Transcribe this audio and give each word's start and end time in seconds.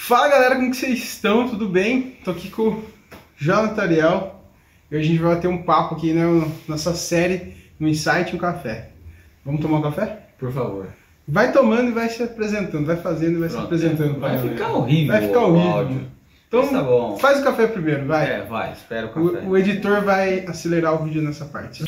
Fala 0.00 0.28
galera, 0.28 0.54
como 0.54 0.70
que 0.70 0.76
vocês 0.76 1.00
estão? 1.00 1.48
Tudo 1.48 1.68
bem? 1.68 2.16
Tô 2.24 2.30
aqui 2.30 2.48
com 2.48 2.68
o 2.68 2.84
Jonathan 3.36 3.82
Ariel 3.82 4.40
e 4.90 4.96
hoje 4.96 5.06
a 5.06 5.10
gente 5.10 5.20
vai 5.20 5.34
bater 5.34 5.48
um 5.48 5.62
papo 5.64 5.96
aqui 5.96 6.14
na 6.14 6.46
nossa 6.68 6.94
série 6.94 7.56
no 7.80 7.88
Insight 7.88 8.34
um 8.34 8.38
Café. 8.38 8.90
Vamos 9.44 9.60
tomar 9.60 9.78
um 9.78 9.82
café? 9.82 10.20
Por 10.38 10.52
favor. 10.52 10.86
Vai 11.26 11.52
tomando 11.52 11.88
e 11.88 11.92
vai 11.92 12.08
se 12.08 12.22
apresentando, 12.22 12.86
vai 12.86 12.96
fazendo 12.96 13.36
e 13.36 13.40
vai 13.40 13.48
Pronto, 13.48 13.60
se 13.60 13.66
apresentando. 13.66 14.20
Vai 14.20 14.38
ficar 14.38 14.54
galera. 14.54 14.78
horrível. 14.78 15.12
Vai 15.12 15.26
ficar 15.26 15.40
horrível. 15.40 15.70
áudio. 15.72 16.10
Então 16.46 16.68
tá 16.68 17.18
faz 17.18 17.40
o 17.40 17.44
café 17.44 17.66
primeiro, 17.66 18.06
vai. 18.06 18.30
É, 18.30 18.42
vai, 18.44 18.72
espera 18.72 19.08
o 19.08 19.12
café. 19.12 19.46
O, 19.46 19.48
o 19.50 19.58
editor 19.58 20.00
vai 20.02 20.46
acelerar 20.46 20.94
o 20.94 21.04
vídeo 21.04 21.20
nessa 21.20 21.44
parte. 21.44 21.84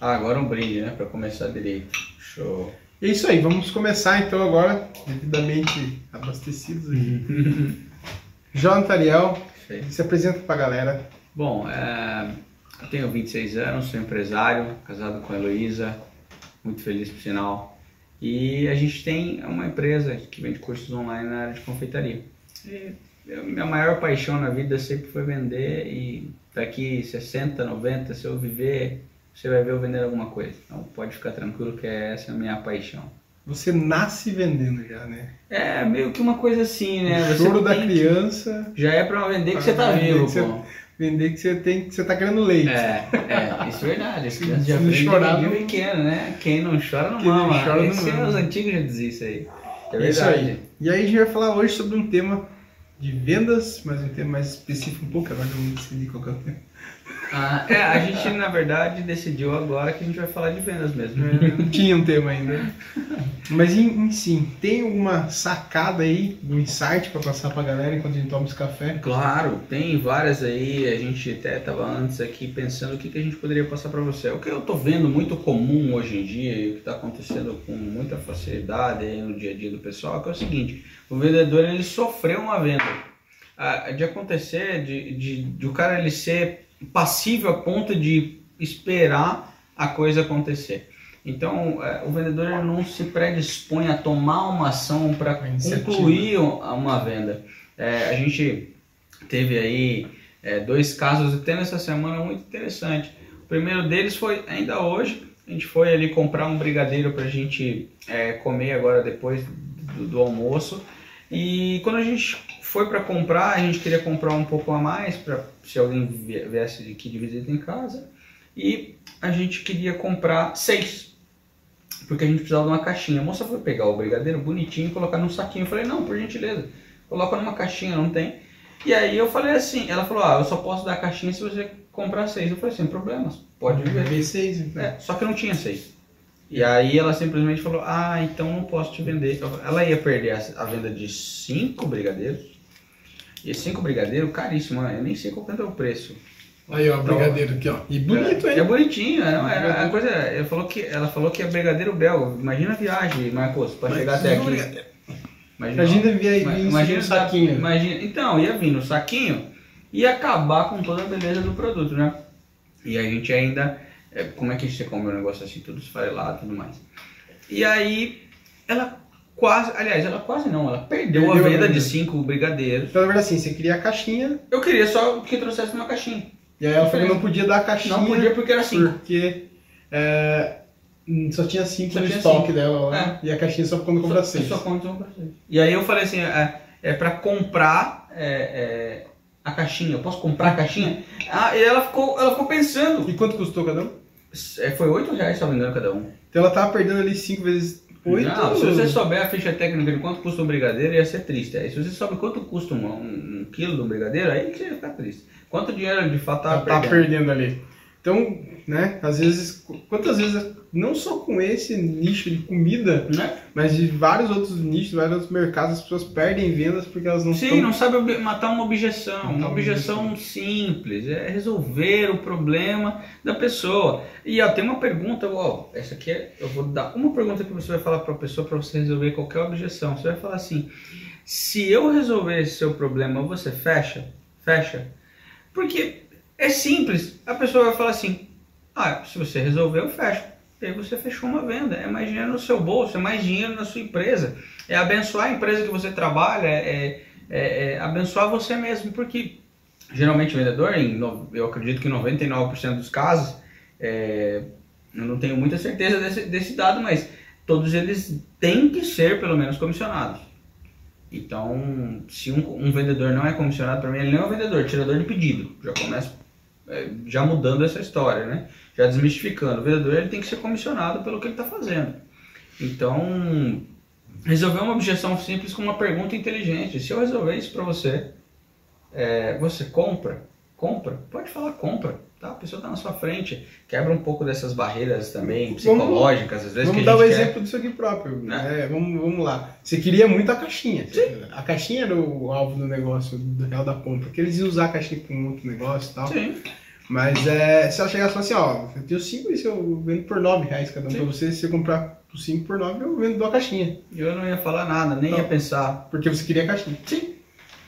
Ah, 0.00 0.14
agora 0.14 0.38
um 0.38 0.48
brinde, 0.48 0.80
né? 0.80 0.90
Pra 0.96 1.06
começar 1.06 1.48
direito. 1.48 1.90
Show. 2.18 2.72
É 3.00 3.06
isso 3.06 3.28
aí, 3.28 3.40
vamos 3.40 3.70
começar 3.70 4.20
então 4.26 4.42
agora, 4.42 4.88
devidamente 5.06 6.00
abastecidos 6.12 6.90
aqui. 6.90 7.86
Jonathan 8.54 8.92
Ariel, 8.92 9.42
Perfeito. 9.66 9.92
se 9.92 10.02
apresenta 10.02 10.40
pra 10.40 10.56
galera. 10.56 11.08
Bom, 11.34 11.68
é, 11.68 12.30
eu 12.82 12.88
tenho 12.88 13.10
26 13.10 13.56
anos, 13.56 13.86
sou 13.86 14.00
empresário, 14.00 14.74
casado 14.84 15.20
com 15.22 15.32
a 15.32 15.36
Heloísa, 15.36 15.96
muito 16.64 16.82
feliz 16.82 17.08
por 17.08 17.20
sinal. 17.20 17.78
E 18.20 18.66
a 18.66 18.74
gente 18.74 19.04
tem 19.04 19.44
uma 19.44 19.66
empresa 19.66 20.16
que 20.16 20.40
vende 20.40 20.58
cursos 20.58 20.92
online 20.92 21.28
na 21.28 21.38
área 21.42 21.54
de 21.54 21.60
confeitaria. 21.60 22.24
E 22.64 22.92
minha 23.26 23.66
maior 23.66 24.00
paixão 24.00 24.40
na 24.40 24.50
vida 24.50 24.76
sempre 24.78 25.06
foi 25.08 25.22
vender 25.22 25.86
e 25.86 26.30
daqui 26.52 27.02
60, 27.04 27.64
90, 27.64 28.14
se 28.14 28.24
eu 28.24 28.36
viver, 28.36 29.04
você 29.40 29.48
vai 29.48 29.62
ver 29.62 29.70
eu 29.72 29.80
vendendo 29.80 30.04
alguma 30.04 30.26
coisa. 30.26 30.52
Então 30.64 30.82
pode 30.94 31.14
ficar 31.14 31.32
tranquilo 31.32 31.76
que 31.76 31.86
essa 31.86 32.30
é 32.30 32.34
a 32.34 32.38
minha 32.38 32.56
paixão. 32.56 33.02
Você 33.46 33.72
nasce 33.72 34.30
vendendo 34.30 34.86
já, 34.86 35.06
né? 35.06 35.30
É 35.48 35.84
meio 35.84 36.10
que 36.12 36.20
uma 36.20 36.34
coisa 36.38 36.62
assim, 36.62 37.02
né? 37.04 37.30
o 37.32 37.36
choro 37.36 37.62
da 37.62 37.70
tem 37.74 37.86
que- 37.88 37.94
criança, 37.94 38.72
Já 38.76 38.92
é 38.92 39.04
pra 39.04 39.26
vender 39.28 39.56
que 39.56 39.62
você 39.62 39.72
tá 39.72 39.92
vivo, 39.92 40.26
que 40.26 40.32
você- 40.32 40.42
pô. 40.42 40.60
vender 40.98 41.30
que 41.30 41.36
você 41.38 41.54
tem, 41.54 41.84
que 41.86 41.94
você 41.94 42.04
tá 42.04 42.14
querendo 42.16 42.42
leite. 42.42 42.68
É, 42.68 43.08
é, 43.12 43.68
isso 43.68 43.84
é 43.84 43.88
verdade. 43.88 44.26
As 44.28 44.36
crianças 44.36 44.66
já 44.66 44.78
não 44.78 44.92
chorar, 44.92 45.40
não- 45.40 45.50
pequeno, 45.50 46.04
né? 46.04 46.34
Quem 46.40 46.60
não 46.60 46.78
chora 46.78 47.10
não 47.12 47.18
Quem 47.18 47.28
não 47.28 47.48
mama. 47.48 47.64
chora, 47.64 47.76
não 47.82 47.90
Esse 47.90 48.08
é 48.10 48.12
mama. 48.12 48.28
os 48.28 48.34
antigos 48.34 48.72
já 48.72 48.80
diziam 48.80 49.08
isso 49.08 49.24
aí. 49.24 49.48
É 49.92 49.96
É 49.96 50.10
isso 50.10 50.20
verdade. 50.22 50.46
aí. 50.50 50.60
E 50.80 50.90
aí 50.90 51.02
a 51.02 51.06
gente 51.06 51.16
vai 51.16 51.26
falar 51.26 51.56
hoje 51.56 51.72
sobre 51.72 51.96
um 51.96 52.06
tema 52.08 52.46
de 53.00 53.12
vendas, 53.12 53.80
mas 53.84 54.02
um 54.02 54.08
tema 54.08 54.30
mais 54.32 54.48
específico 54.48 55.06
um 55.06 55.08
pouco, 55.08 55.32
agora 55.32 55.48
eu 55.48 55.54
vou 55.54 55.74
decidir 55.74 56.10
qual 56.10 56.22
é 56.28 56.30
o 56.32 56.34
tema. 56.34 56.56
Ah, 57.32 57.66
é, 57.68 57.82
a 57.82 57.98
gente 57.98 58.28
na 58.30 58.48
verdade 58.48 59.02
decidiu 59.02 59.56
agora 59.56 59.92
que 59.92 60.02
a 60.02 60.06
gente 60.06 60.18
vai 60.18 60.28
falar 60.28 60.50
de 60.50 60.60
vendas 60.60 60.94
mesmo. 60.94 61.24
Não 61.58 61.68
tinha 61.68 61.96
um 61.96 62.04
tema 62.04 62.30
ainda. 62.30 62.72
Mas 63.50 63.74
em, 63.74 63.88
em 63.88 64.10
sim, 64.10 64.50
tem 64.60 64.82
alguma 64.82 65.30
sacada 65.30 66.02
aí, 66.02 66.38
um 66.48 66.58
insight 66.58 67.10
pra 67.10 67.20
passar 67.20 67.50
pra 67.50 67.62
galera 67.62 67.96
enquanto 67.96 68.14
a 68.14 68.18
gente 68.18 68.28
toma 68.28 68.44
esse 68.44 68.54
café? 68.54 68.98
Claro, 69.02 69.60
tem 69.68 69.98
várias 69.98 70.42
aí, 70.42 70.86
a 70.86 70.98
gente 70.98 71.32
até 71.32 71.56
estava 71.56 71.86
antes 71.86 72.20
aqui 72.20 72.46
pensando 72.46 72.94
o 72.94 72.98
que, 72.98 73.08
que 73.08 73.18
a 73.18 73.22
gente 73.22 73.36
poderia 73.36 73.64
passar 73.64 73.88
para 73.88 74.00
você. 74.00 74.28
O 74.30 74.38
que 74.38 74.50
eu 74.50 74.60
tô 74.60 74.74
vendo 74.74 75.08
muito 75.08 75.36
comum 75.36 75.94
hoje 75.94 76.18
em 76.18 76.24
dia 76.24 76.54
e 76.54 76.70
o 76.70 76.72
que 76.74 76.78
está 76.80 76.92
acontecendo 76.92 77.60
com 77.64 77.72
muita 77.72 78.16
facilidade 78.16 79.06
no 79.06 79.38
dia 79.38 79.52
a 79.52 79.54
dia 79.54 79.70
do 79.70 79.78
pessoal 79.78 80.20
é 80.20 80.22
que 80.22 80.28
é 80.28 80.32
o 80.32 80.34
seguinte, 80.34 80.84
o 81.08 81.16
vendedor 81.16 81.64
ele 81.64 81.82
sofreu 81.82 82.40
uma 82.40 82.58
venda. 82.58 82.84
Ah, 83.56 83.90
de 83.90 84.04
acontecer, 84.04 84.84
de, 84.84 85.14
de, 85.14 85.42
de 85.42 85.66
o 85.66 85.72
cara 85.72 85.98
ele 85.98 86.10
ser 86.10 86.67
passível 86.86 87.50
a 87.50 87.54
ponto 87.54 87.94
de 87.94 88.38
esperar 88.58 89.54
a 89.76 89.88
coisa 89.88 90.22
acontecer. 90.22 90.90
Então, 91.24 91.84
eh, 91.84 92.02
o 92.06 92.10
vendedor 92.10 92.64
não 92.64 92.84
se 92.84 93.04
predispõe 93.04 93.88
a 93.88 93.96
tomar 93.96 94.48
uma 94.48 94.68
ação 94.68 95.12
para 95.14 95.34
concluir 95.34 96.38
uma 96.38 96.98
venda. 97.00 97.44
É, 97.76 98.10
a 98.10 98.14
gente 98.14 98.74
teve 99.28 99.58
aí 99.58 100.06
é, 100.42 100.60
dois 100.60 100.94
casos 100.94 101.34
até 101.34 101.54
nessa 101.54 101.78
semana 101.78 102.24
muito 102.24 102.40
interessante. 102.40 103.12
O 103.44 103.46
primeiro 103.48 103.88
deles 103.88 104.16
foi 104.16 104.44
ainda 104.48 104.80
hoje. 104.80 105.22
A 105.46 105.50
gente 105.50 105.66
foi 105.66 105.92
ali 105.92 106.08
comprar 106.10 106.46
um 106.46 106.58
brigadeiro 106.58 107.12
para 107.12 107.24
a 107.24 107.28
gente 107.28 107.88
é, 108.06 108.32
comer 108.32 108.72
agora 108.72 109.02
depois 109.02 109.44
do, 109.94 110.06
do 110.06 110.18
almoço. 110.20 110.82
E 111.30 111.80
quando 111.84 111.96
a 111.96 112.02
gente 112.02 112.36
foi 112.62 112.88
para 112.88 113.00
comprar, 113.00 113.54
a 113.54 113.58
gente 113.58 113.78
queria 113.78 113.98
comprar 113.98 114.32
um 114.32 114.44
pouco 114.44 114.72
a 114.72 114.78
mais 114.78 115.16
para 115.16 115.44
se 115.68 115.78
alguém 115.78 116.06
vie- 116.06 116.46
viesse 116.46 116.90
aqui 116.90 117.08
de 117.08 117.18
visita 117.18 117.50
em 117.50 117.58
casa. 117.58 118.10
E 118.56 118.96
a 119.20 119.30
gente 119.30 119.62
queria 119.62 119.94
comprar 119.94 120.56
seis. 120.56 121.16
Porque 122.06 122.24
a 122.24 122.26
gente 122.26 122.38
precisava 122.38 122.64
de 122.64 122.70
uma 122.70 122.78
caixinha. 122.84 123.20
A 123.20 123.24
moça 123.24 123.44
foi 123.44 123.58
pegar 123.58 123.86
o 123.86 123.96
brigadeiro 123.96 124.38
bonitinho 124.40 124.88
e 124.88 124.92
colocar 124.92 125.18
num 125.18 125.28
saquinho. 125.28 125.64
Eu 125.64 125.68
falei, 125.68 125.84
não, 125.84 126.04
por 126.04 126.18
gentileza, 126.18 126.66
coloca 127.08 127.36
numa 127.36 127.52
caixinha, 127.52 127.96
não 127.96 128.10
tem. 128.10 128.36
E 128.86 128.94
aí 128.94 129.16
eu 129.16 129.30
falei 129.30 129.54
assim, 129.54 129.90
ela 129.90 130.04
falou, 130.04 130.22
ah, 130.22 130.38
eu 130.38 130.44
só 130.44 130.56
posso 130.56 130.84
dar 130.84 130.94
a 130.94 130.96
caixinha 130.96 131.32
se 131.32 131.40
você 131.40 131.70
comprar 131.92 132.26
seis. 132.28 132.50
Eu 132.50 132.56
falei, 132.56 132.74
sem 132.74 132.86
problemas, 132.86 133.36
pode 133.58 133.82
ver. 133.82 134.06
V6, 134.08 134.60
então. 134.60 134.82
É, 134.82 134.98
só 134.98 135.14
que 135.14 135.24
não 135.24 135.34
tinha 135.34 135.54
seis. 135.54 135.92
E 136.50 136.64
aí 136.64 136.98
ela 136.98 137.12
simplesmente 137.12 137.60
falou, 137.60 137.82
ah, 137.84 138.22
então 138.22 138.50
não 138.52 138.64
posso 138.64 138.92
te 138.92 139.02
vender. 139.02 139.38
Ela 139.64 139.84
ia 139.84 139.98
perder 139.98 140.32
a 140.56 140.64
venda 140.64 140.88
de 140.88 141.08
cinco 141.08 141.86
brigadeiros. 141.86 142.57
E 143.48 143.54
cinco 143.54 143.80
brigadeiros, 143.80 144.30
caríssimo, 144.30 144.82
né? 144.82 144.96
eu 144.98 145.02
nem 145.02 145.14
sei 145.14 145.30
qual 145.30 145.46
que 145.46 145.60
é 145.60 145.64
o 145.64 145.70
preço. 145.70 146.14
Aí, 146.68 146.90
ó, 146.90 146.98
brigadeiro 146.98 147.54
aqui, 147.54 147.68
ó. 147.70 147.78
E 147.88 147.98
bonito, 147.98 148.46
é, 148.46 148.52
hein? 148.52 148.58
É 148.58 148.62
bonitinho, 148.62 149.24
era, 149.24 149.50
era 149.50 149.86
a 149.86 149.88
coisa. 149.88 150.08
Ela 150.08 150.44
falou 150.44 150.66
que, 150.66 150.82
ela 150.82 151.08
falou 151.08 151.30
que 151.30 151.42
é 151.42 151.46
brigadeiro 151.46 151.94
belga. 151.94 152.38
Imagina 152.38 152.72
a 152.72 152.76
viagem, 152.76 153.30
Marcos, 153.30 153.72
para 153.72 153.94
chegar 153.94 154.16
até 154.16 154.36
aqui. 154.36 154.42
Imagina, 155.58 155.82
Imagina 155.82 156.12
vir 156.12 156.46
imagina 156.66 157.02
saquinho. 157.02 157.54
Imagina, 157.54 158.04
então, 158.04 158.38
ia 158.38 158.58
vir 158.58 158.70
no 158.70 158.82
saquinho 158.82 159.50
e 159.90 160.06
acabar 160.06 160.68
com 160.68 160.82
toda 160.82 161.02
a 161.02 161.06
beleza 161.06 161.40
do 161.40 161.54
produto, 161.54 161.94
né? 161.94 162.14
E 162.84 162.98
a 162.98 163.02
gente 163.02 163.32
ainda. 163.32 163.80
é, 164.12 164.24
como 164.24 164.52
é 164.52 164.56
que 164.56 164.70
você 164.70 164.84
come 164.84 165.08
um 165.08 165.14
negócio 165.14 165.42
assim, 165.42 165.60
tudo 165.60 165.78
esfarelado 165.78 166.36
e 166.36 166.40
tudo 166.40 166.54
mais? 166.54 166.76
E 167.48 167.64
aí, 167.64 168.28
ela 168.68 169.00
quase. 169.38 169.72
Aliás, 169.76 170.04
ela 170.04 170.18
quase 170.20 170.48
não, 170.48 170.68
ela 170.68 170.78
perdeu, 170.78 171.22
Perdeu 171.22 171.32
a 171.32 171.36
a 171.36 171.42
venda 171.50 171.62
venda. 171.66 171.72
de 171.72 171.80
cinco 171.80 172.18
brigadeiros. 172.22 172.90
Então, 172.90 173.02
na 173.02 173.08
verdade, 173.08 173.26
assim, 173.26 173.38
você 173.38 173.54
queria 173.54 173.74
a 173.76 173.78
caixinha, 173.78 174.38
Eu 174.50 174.60
queria 174.60 174.86
só 174.86 175.20
que 175.20 175.36
trouxesse 175.38 175.74
uma 175.74 175.86
caixinha. 175.86 176.26
e 176.60 176.66
aí 176.66 176.72
ela 176.74 176.90
falou 176.90 177.06
que 177.06 177.12
não 177.14 177.20
podia 177.20 177.46
dar 177.46 177.56
a 177.56 177.60
caixinha. 177.64 177.96
Não 177.96 178.04
podia 178.06 178.34
porque 178.34 178.52
era 178.52 178.62
cinco. 178.62 178.92
Porque 178.94 179.44
é, 179.90 180.56
hum, 181.08 181.30
só 181.32 181.44
tinha 181.46 181.64
cinco 181.64 181.94
Só 181.94 182.00
no 182.00 182.06
tinha 182.06 182.16
estoque 182.18 182.40
cinco. 182.48 182.52
dela 182.52 182.90
lá. 182.90 183.20
E 183.22 183.30
a 183.30 183.36
caixinha 183.38 183.66
só 183.66 183.78
quando 183.78 184.00
compra 184.02 184.18
Só- 184.22 184.30
seis. 184.32 184.48
só 184.48 184.58
conta 184.58 184.88
um 184.88 184.96
pra 184.96 185.06
seis. 185.16 185.28
E 185.48 185.60
aí 185.60 185.72
eu 185.72 185.82
falei 185.84 186.04
assim, 186.04 186.20
é, 186.20 186.60
é 186.82 186.92
para 186.92 187.12
comprar 187.12 188.08
é, 188.14 188.24
é, 188.24 189.06
a 189.44 189.52
caixinha, 189.52 189.92
eu 189.92 190.00
posso 190.00 190.20
comprar 190.20 190.48
a 190.48 190.54
caixinha? 190.56 191.02
Ah, 191.30 191.56
e 191.56 191.62
ela 191.62 191.80
ficou, 191.82 192.18
ela 192.20 192.30
ficou 192.32 192.46
pensando. 192.46 193.08
E 193.08 193.14
quanto 193.14 193.36
custou 193.36 193.64
cada 193.64 193.82
um? 193.82 193.90
É, 194.58 194.70
foi 194.72 194.88
8 194.90 195.14
reais, 195.14 195.36
se 195.38 195.42
não 195.42 195.50
me 195.50 195.56
engano, 195.56 195.72
cada 195.72 195.92
um. 195.92 196.04
Então 196.28 196.42
ela 196.42 196.50
tava 196.52 196.70
perdendo 196.72 197.00
ali 197.00 197.14
cinco 197.14 197.44
vezes 197.44 197.82
oito. 198.04 198.28
Não, 198.28 198.56
se 198.56 198.66
você 198.66 198.86
souber 198.86 199.22
a 199.22 199.28
ficha 199.28 199.52
técnica 199.52 199.92
de 199.92 199.98
quanto 199.98 200.20
custa 200.20 200.42
um 200.42 200.46
brigadeiro, 200.46 200.94
ia 200.94 201.04
ser 201.04 201.20
triste. 201.20 201.56
Aí 201.56 201.70
se 201.70 201.82
você 201.82 201.90
souber 201.90 202.18
quanto 202.18 202.40
custa 202.40 202.74
um, 202.74 202.86
um, 202.86 203.40
um 203.40 203.46
quilo 203.52 203.76
de 203.76 203.82
um 203.82 203.88
brigadeiro, 203.88 204.30
aí 204.30 204.52
você 204.52 204.64
ia 204.64 204.74
ficar 204.74 204.90
triste. 204.90 205.24
Quanto 205.48 205.72
dinheiro 205.72 206.10
de 206.10 206.18
fato 206.18 206.42
tá 206.42 206.60
perdendo? 206.60 206.90
perdendo 206.90 207.30
ali. 207.30 207.62
Então, 208.00 208.38
né, 208.68 208.98
às 209.02 209.18
vezes, 209.18 209.64
quantas 209.88 210.18
vezes, 210.18 210.46
não 210.70 210.94
só 210.94 211.20
com 211.20 211.40
esse 211.40 211.74
nicho 211.74 212.28
de 212.28 212.36
comida, 212.42 213.08
Né? 213.16 213.38
mas 213.54 213.74
de 213.74 213.86
vários 213.86 214.28
outros 214.30 214.58
nichos, 214.60 214.92
vários 214.92 215.14
outros 215.14 215.30
mercados, 215.32 215.78
as 215.78 215.82
pessoas 215.82 216.04
perdem 216.04 216.52
vendas 216.52 216.84
porque 216.84 217.08
elas 217.08 217.24
não 217.24 217.32
Sim, 217.32 217.46
estão... 217.46 217.62
não 217.62 217.72
sabe 217.72 217.96
ob- 217.96 218.18
matar 218.18 218.50
uma 218.50 218.64
objeção. 218.64 219.16
Matar 219.16 219.28
Uma 219.30 219.36
uma 219.46 219.50
objeção 219.52 220.14
simples. 220.14 221.08
É 221.08 221.28
resolver 221.30 222.10
o 222.10 222.18
problema 222.18 223.02
da 223.24 223.34
pessoa. 223.34 224.04
E 224.22 224.38
ó, 224.42 224.48
tem 224.52 224.62
uma 224.62 224.78
pergunta, 224.78 225.26
ó, 225.28 225.70
essa 225.72 225.94
aqui 225.94 226.10
é, 226.10 226.34
eu 226.38 226.48
vou 226.48 226.64
dar 226.64 226.94
uma 226.94 227.12
pergunta 227.14 227.44
que 227.44 227.52
você 227.52 227.68
vai 227.68 227.78
falar 227.80 228.00
para 228.00 228.12
a 228.12 228.18
pessoa 228.18 228.46
para 228.46 228.58
você 228.58 228.80
resolver 228.80 229.12
qualquer 229.12 229.40
objeção. 229.40 229.96
Você 229.96 230.08
vai 230.08 230.16
falar 230.20 230.34
assim: 230.36 230.68
se 231.24 231.66
eu 231.70 231.90
resolver 231.90 232.38
esse 232.42 232.56
seu 232.56 232.74
problema, 232.74 233.22
você 233.22 233.50
fecha? 233.50 234.12
Fecha? 234.44 234.88
Porque 235.54 236.02
é 236.36 236.50
simples. 236.50 237.18
A 237.26 237.34
pessoa 237.34 237.64
vai 237.64 237.76
falar 237.76 237.90
assim: 237.90 238.27
ah, 238.78 239.04
se 239.04 239.18
você 239.18 239.40
resolver, 239.40 239.80
eu 239.80 239.88
fecho. 239.88 240.24
E 240.60 240.66
aí 240.66 240.72
você 240.72 240.96
fechou 240.96 241.28
uma 241.28 241.42
venda. 241.42 241.76
É 241.76 241.86
mais 241.86 242.08
dinheiro 242.08 242.32
no 242.32 242.38
seu 242.38 242.60
bolso, 242.60 242.96
é 242.96 243.00
mais 243.00 243.22
dinheiro 243.22 243.54
na 243.54 243.64
sua 243.64 243.80
empresa. 243.80 244.36
É 244.68 244.76
abençoar 244.76 245.26
a 245.26 245.32
empresa 245.32 245.64
que 245.64 245.70
você 245.70 245.90
trabalha, 245.90 246.46
é, 246.46 247.02
é- 247.30 247.72
é 247.74 247.78
abençoar 247.80 248.28
você 248.28 248.56
mesmo. 248.56 248.92
Porque 248.92 249.38
geralmente 249.92 250.34
o 250.34 250.38
vendedor, 250.38 250.74
eu 251.32 251.46
acredito 251.46 251.80
que 251.80 251.88
em 251.88 251.92
99% 251.92 252.76
dos 252.76 252.88
casos, 252.88 253.36
é, 253.78 254.42
eu 254.94 255.04
não 255.04 255.18
tenho 255.18 255.36
muita 255.36 255.58
certeza 255.58 255.98
desse, 256.00 256.22
desse 256.26 256.56
dado, 256.56 256.80
mas 256.82 257.08
todos 257.46 257.72
eles 257.74 258.22
têm 258.40 258.68
que 258.68 258.84
ser 258.84 259.20
pelo 259.20 259.36
menos 259.36 259.56
comissionados. 259.56 260.20
Então, 261.10 262.02
se 262.08 262.30
um, 262.30 262.66
um 262.66 262.70
vendedor 262.70 263.12
não 263.12 263.26
é 263.26 263.32
comissionado, 263.32 263.80
para 263.80 263.90
mim 263.90 263.98
ele 263.98 264.10
não 264.12 264.24
é 264.24 264.26
um 264.26 264.28
vendedor, 264.28 264.64
tirador 264.66 264.98
de 264.98 265.04
pedido. 265.04 265.56
Já 265.64 265.72
começa 265.72 266.12
é, 266.68 266.88
já 267.06 267.24
mudando 267.24 267.64
essa 267.64 267.80
história, 267.80 268.26
né? 268.26 268.48
Já 268.78 268.86
desmistificando. 268.86 269.60
O 269.60 269.64
vendedor 269.64 269.94
ele 269.94 270.08
tem 270.08 270.20
que 270.20 270.26
ser 270.28 270.36
comissionado 270.36 271.02
pelo 271.02 271.18
que 271.20 271.26
ele 271.26 271.34
está 271.34 271.44
fazendo. 271.44 271.96
Então, 272.60 273.60
resolver 274.24 274.60
uma 274.60 274.72
objeção 274.72 275.18
simples 275.18 275.52
com 275.52 275.62
uma 275.62 275.76
pergunta 275.76 276.14
inteligente. 276.14 276.78
Se 276.78 276.92
eu 276.92 277.00
resolver 277.00 277.34
isso 277.34 277.52
para 277.52 277.64
você, 277.64 278.12
é, 278.92 279.36
você 279.38 279.64
compra? 279.64 280.22
Compra? 280.56 281.00
Pode 281.10 281.28
falar 281.28 281.52
compra. 281.52 282.06
Tá? 282.20 282.30
A 282.30 282.34
pessoa 282.34 282.58
está 282.58 282.68
na 282.68 282.76
sua 282.76 282.92
frente. 282.92 283.46
Quebra 283.68 283.92
um 283.92 283.98
pouco 283.98 284.24
dessas 284.24 284.52
barreiras 284.52 285.12
também 285.12 285.54
psicológicas, 285.54 286.46
às 286.46 286.52
vezes 286.52 286.68
Vamos 286.68 286.80
que 286.80 286.86
dar 286.86 286.96
o 286.96 286.98
quer. 286.98 287.06
exemplo 287.06 287.42
disso 287.42 287.56
aqui 287.56 287.70
próprio. 287.70 288.16
É. 288.16 288.20
né? 288.20 288.68
vamos, 288.68 289.00
vamos 289.00 289.24
lá. 289.24 289.56
Você 289.62 289.78
queria 289.78 290.06
muito 290.08 290.30
a 290.30 290.36
caixinha. 290.36 290.86
A 291.32 291.42
caixinha 291.42 291.84
era 291.84 291.94
o 291.94 292.32
alvo 292.32 292.56
do 292.56 292.66
negócio, 292.66 293.16
do 293.18 293.44
real 293.44 293.64
da 293.64 293.74
compra. 293.74 294.06
Porque 294.06 294.20
eles 294.20 294.38
iam 294.38 294.48
usar 294.48 294.66
a 294.66 294.68
caixinha 294.68 295.00
com 295.00 295.30
outro 295.30 295.48
negócio 295.48 295.90
e 295.90 295.94
tal. 295.94 296.08
Sim. 296.08 296.36
Mas 296.88 297.26
é, 297.26 297.70
se 297.70 297.80
ela 297.80 297.90
chegasse 297.90 298.10
e 298.10 298.14
falasse 298.14 298.32
assim, 298.32 298.42
ó, 298.42 298.68
eu 298.74 298.82
tenho 298.82 299.00
cinco 299.00 299.30
e 299.30 299.36
se 299.36 299.44
eu 299.46 299.82
vendo 299.84 300.04
por 300.04 300.20
nove 300.20 300.48
reais 300.48 300.70
cada 300.70 300.86
um 300.86 300.90
Sim. 300.90 300.96
pra 300.98 301.06
você, 301.06 301.30
se 301.30 301.40
você 301.40 301.48
comprar 301.48 302.02
por 302.10 302.18
cinco 302.18 302.46
por 302.46 302.58
nove, 302.58 302.82
eu 302.82 302.96
vendo 302.96 303.22
a 303.24 303.30
caixinha. 303.30 303.78
Eu 303.94 304.14
não 304.16 304.26
ia 304.26 304.38
falar 304.38 304.64
nada, 304.64 304.96
nem 304.96 305.10
Não. 305.10 305.18
ia 305.18 305.24
pensar. 305.24 305.88
Porque 305.90 306.08
você 306.08 306.24
queria 306.24 306.44
a 306.44 306.46
caixinha. 306.46 306.78
Sim. 306.86 307.14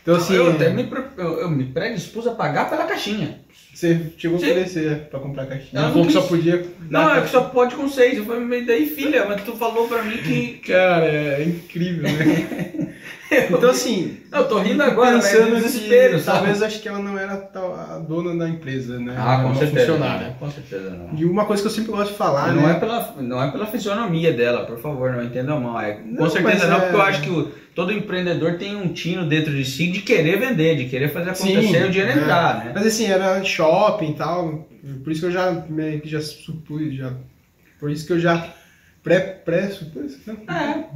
Então 0.03 0.17
assim, 0.17 0.35
eu, 0.35 0.51
até 0.51 0.71
me, 0.71 0.89
eu, 1.19 1.41
eu 1.41 1.51
me 1.51 1.67
predispus 1.67 2.27
a 2.27 2.35
pagar 2.35 2.71
pela 2.71 2.87
caixinha. 2.87 3.41
você 3.75 4.01
chegou 4.17 4.39
a 4.39 4.41
oferecer 4.41 5.09
pra 5.11 5.21
comprar 5.21 5.43
a 5.43 5.47
caixinha. 5.47 5.73
Ela 5.75 5.83
não 5.83 5.93
falou 5.93 6.07
que 6.07 6.13
só 6.15 6.23
podia 6.23 6.67
Não, 6.89 7.15
é 7.15 7.21
que 7.21 7.29
só 7.29 7.43
pode 7.43 7.75
com 7.75 7.87
seis. 7.87 8.17
Eu 8.17 8.25
falei, 8.25 8.65
daí, 8.65 8.87
filha, 8.87 9.27
mas 9.27 9.45
tu 9.45 9.53
falou 9.53 9.87
pra 9.87 10.03
mim 10.03 10.17
que. 10.17 10.55
Cara, 10.67 11.05
é 11.07 11.45
incrível, 11.45 12.05
né? 12.05 12.89
então 13.31 13.71
assim, 13.71 14.19
eu 14.33 14.49
tô 14.49 14.59
rindo 14.61 14.83
agora, 14.83 15.17
mas 15.17 15.27
é 15.27 15.39
pensando 15.39 15.55
desespero, 15.57 16.15
que 16.19 16.21
sabe? 16.25 16.39
talvez 16.39 16.63
acho 16.63 16.81
que 16.81 16.89
ela 16.89 16.99
não 16.99 17.19
era 17.19 17.35
a 17.55 17.99
dona 17.99 18.37
da 18.37 18.49
empresa, 18.49 18.99
né? 18.99 19.15
Ah, 19.17 19.43
com 19.43 19.55
certeza. 19.55 19.93
funcionária. 19.93 20.27
não, 20.29 20.35
Com 20.35 20.51
certeza 20.51 20.91
não. 20.91 21.15
E 21.17 21.25
uma 21.25 21.45
coisa 21.45 21.63
que 21.63 21.69
eu 21.69 21.73
sempre 21.73 21.93
gosto 21.93 22.11
de 22.13 22.17
falar, 22.19 22.53
não, 22.55 22.63
né? 22.67 22.73
é 22.73 22.75
pela, 22.81 23.15
não 23.21 23.43
é 23.43 23.51
pela 23.51 23.67
fisionomia 23.67 24.33
dela, 24.33 24.65
por 24.67 24.79
favor, 24.81 25.13
não 25.13 25.23
entendam 25.25 25.61
mal. 25.61 25.81
É, 25.81 25.93
com 25.95 26.07
Não, 26.09 26.21
mas 26.23 26.33
certeza 26.33 26.67
não, 26.67 26.77
é- 26.77 26.81
porque 26.81 26.97
eu 26.97 27.03
acho 27.03 27.23
que 27.23 27.31
o- 27.31 27.53
todo 27.75 27.93
empreendedor 27.93 28.55
tem 28.59 28.75
um 28.75 28.89
tino 28.93 29.27
dentro 29.27 29.53
de 29.53 29.65
si 29.65 29.87
de 29.91 30.03
querer 30.03 30.39
vender, 30.39 30.77
de 30.77 30.87
querer 30.87 31.09
fazer 31.13 31.35
Sim, 31.35 31.53
acontecer 31.57 31.83
e 31.85 31.89
o 31.89 31.91
dinheiro 31.91 32.19
é. 32.19 32.23
entrar, 32.23 32.65
né? 32.65 32.73
Mas 32.75 32.87
assim, 32.87 33.07
era 33.07 33.43
shopping 33.45 34.11
e 34.11 34.15
tal, 34.15 34.69
por 35.05 35.13
isso 35.13 35.21
que 35.21 35.27
eu 35.29 35.33
já 35.33 35.53
meio 35.69 36.01
que 36.01 36.09
já 36.09 36.21
supus, 36.21 36.95
já, 36.95 37.13
por 37.79 37.91
isso 37.91 38.07
que 38.07 38.13
eu 38.13 38.19
já 38.21 38.45
pré, 39.03 39.21
pré 39.21 39.69
supus, 39.69 40.19
né? 40.27 40.37